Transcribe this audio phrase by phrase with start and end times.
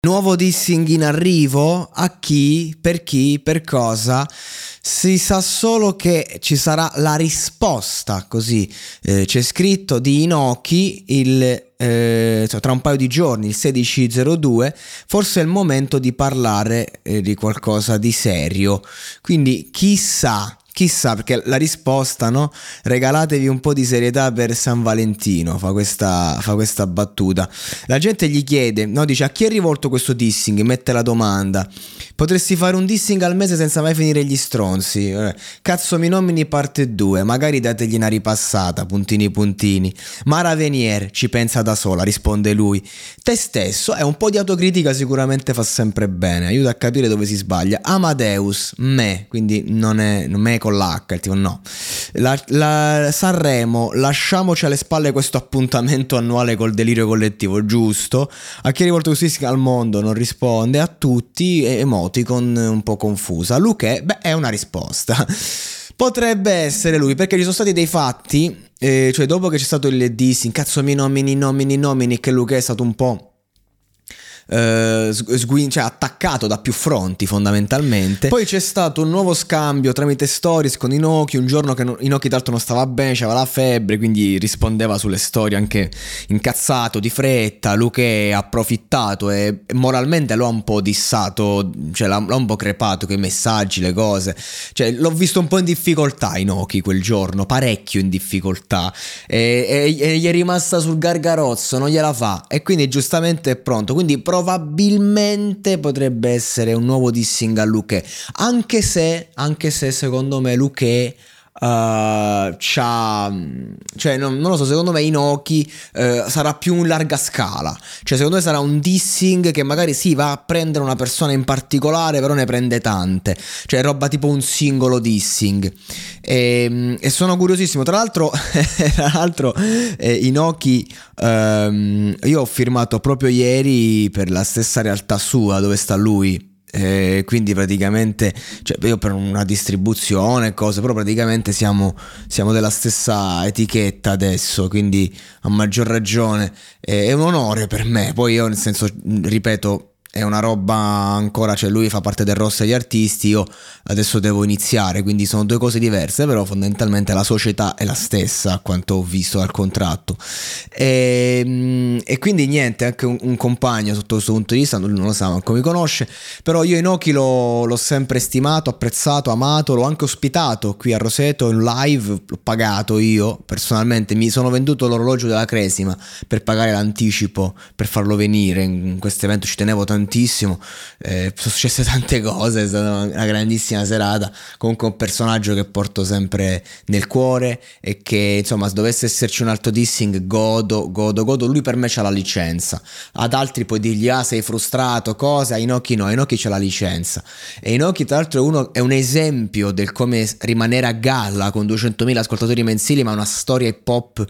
[0.00, 1.90] Nuovo dissing in arrivo?
[1.92, 2.72] A chi?
[2.80, 3.40] Per chi?
[3.42, 4.24] Per cosa?
[4.80, 8.72] Si sa solo che ci sarà la risposta, così
[9.02, 11.42] eh, c'è scritto, di Inoki il,
[11.76, 14.72] eh, cioè, tra un paio di giorni, il 16.02,
[15.08, 18.80] forse è il momento di parlare eh, di qualcosa di serio.
[19.20, 22.52] Quindi chissà Chissà, perché la risposta, no?
[22.84, 27.50] Regalatevi un po' di serietà per San Valentino, fa questa, fa questa battuta.
[27.86, 29.04] La gente gli chiede, no?
[29.04, 30.60] Dice, a chi è rivolto questo dissing?
[30.60, 31.68] Mette la domanda.
[32.14, 35.10] Potresti fare un dissing al mese senza mai finire gli stronzi.
[35.10, 39.92] Eh, cazzo mi nomini parte 2, magari dategli una ripassata, puntini puntini.
[40.26, 42.80] Mara Venier ci pensa da sola, risponde lui.
[43.20, 47.08] Te stesso, è eh, un po' di autocritica sicuramente fa sempre bene, aiuta a capire
[47.08, 47.80] dove si sbaglia.
[47.82, 51.60] Amadeus, me, quindi non è, è con l'H, tipo no.
[52.12, 58.30] La, la, Sanremo, lasciamoci alle spalle questo appuntamento annuale col delirio collettivo, giusto?
[58.62, 63.56] A chi è rivolto così al mondo non risponde, a tutti emoticon un po' confusa.
[63.56, 65.26] Luque, beh, è una risposta.
[65.96, 69.88] Potrebbe essere lui, perché ci sono stati dei fatti, eh, cioè dopo che c'è stato
[69.88, 73.27] il dissing, cazzo mi nomini, nomini, nomini, che Luque è stato un po'
[74.48, 75.10] eh,
[75.68, 78.28] cioè attaccato da più fronti fondamentalmente.
[78.28, 82.36] Poi c'è stato un nuovo scambio tramite stories con Inoki, un giorno che Inoki tra
[82.36, 85.90] l'altro non stava bene, aveva la febbre, quindi rispondeva sulle storie anche
[86.28, 92.24] incazzato, di fretta, Luke ha approfittato e moralmente lo ha un po' dissato, cioè l'ha,
[92.26, 94.34] l'ha un po' crepato con i messaggi, le cose.
[94.72, 98.92] Cioè l'ho visto un po' in difficoltà Inoki quel giorno, parecchio in difficoltà
[99.26, 103.56] e, e, e gli è rimasta sul gargarozzo, non gliela fa e quindi giustamente è
[103.56, 103.92] pronto.
[103.92, 108.04] Quindi pro probabilmente potrebbe essere un nuovo dissing a Luque.
[108.34, 111.16] Anche se, anche se secondo me Luque
[111.60, 113.34] Uh, c'ha,
[113.96, 117.76] cioè non, non, lo so, secondo me Inoki uh, sarà più in larga scala.
[118.04, 121.44] Cioè, secondo me sarà un dissing che magari sì, va a prendere una persona in
[121.44, 123.36] particolare, però ne prende tante.
[123.66, 125.72] Cioè, roba tipo un singolo dissing.
[126.20, 127.82] E, ehm, e sono curiosissimo.
[127.82, 128.30] Tra l'altro,
[128.94, 130.88] tra l'altro eh, Inoki,
[131.22, 137.22] um, io ho firmato proprio ieri per la stessa realtà sua dove sta lui eh,
[137.24, 141.96] quindi praticamente cioè io per una distribuzione cose però praticamente siamo,
[142.26, 148.12] siamo, della stessa etichetta adesso quindi a maggior ragione eh, è un onore per me.
[148.14, 148.86] Poi io nel senso
[149.22, 153.44] ripeto è una roba ancora, cioè lui fa parte del roster di artisti, io
[153.84, 158.54] adesso devo iniziare, quindi sono due cose diverse, però fondamentalmente la società è la stessa,
[158.54, 160.16] a quanto ho visto dal contratto.
[160.70, 164.92] E, ehm, e quindi niente, anche un, un, compagno sotto questo punto di vista, lui
[164.92, 166.08] non lo sa, manco mi conosce,
[166.42, 171.50] però io Inoki l'ho, l'ho sempre stimato, apprezzato, amato, l'ho anche ospitato qui a Roseto
[171.50, 177.54] in live, l'ho pagato io personalmente, mi sono venduto l'orologio della Cresima per pagare l'anticipo,
[177.76, 180.58] per farlo venire, in questo evento ci tenevo tantissimo tantissimo,
[180.98, 186.02] eh, sono successe tante cose, è stata una grandissima serata, comunque un personaggio che porto
[186.02, 191.46] sempre nel cuore e che insomma se dovesse esserci un altro dissing godo, godo, godo,
[191.46, 192.80] lui per me c'ha la licenza,
[193.12, 197.22] ad altri puoi dirgli ah sei frustrato, cosa, Inoki no, Inoki c'ha la licenza.
[197.60, 201.66] E Inoki tra l'altro è, uno, è un esempio del come rimanere a galla con
[201.66, 204.24] 200.000 ascoltatori mensili ma una storia hip hop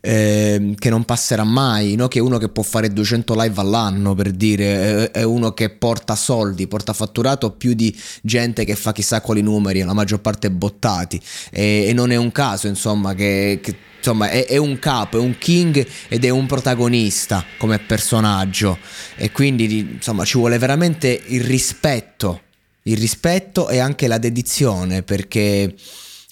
[0.00, 4.32] eh, che non passerà mai, Inoki è uno che può fare 200 live all'anno per
[4.32, 9.42] dire è uno che porta soldi, porta fatturato più di gente che fa chissà quali
[9.42, 11.20] numeri, la maggior parte bottati.
[11.50, 15.20] E, e non è un caso, insomma, che, che insomma è, è, un capo, è
[15.20, 18.78] un king ed è un protagonista come personaggio.
[19.16, 22.42] E quindi, insomma, ci vuole veramente il rispetto.
[22.84, 25.74] Il rispetto e anche la dedizione perché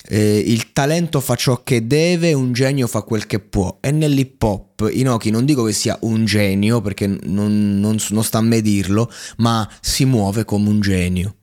[0.08, 3.78] eh, il talento fa ciò che deve, un genio fa quel che può.
[3.80, 8.38] E nell'hip hop Inoki non dico che sia un genio perché non, non, non sta
[8.38, 11.37] a me dirlo, ma si muove come un genio.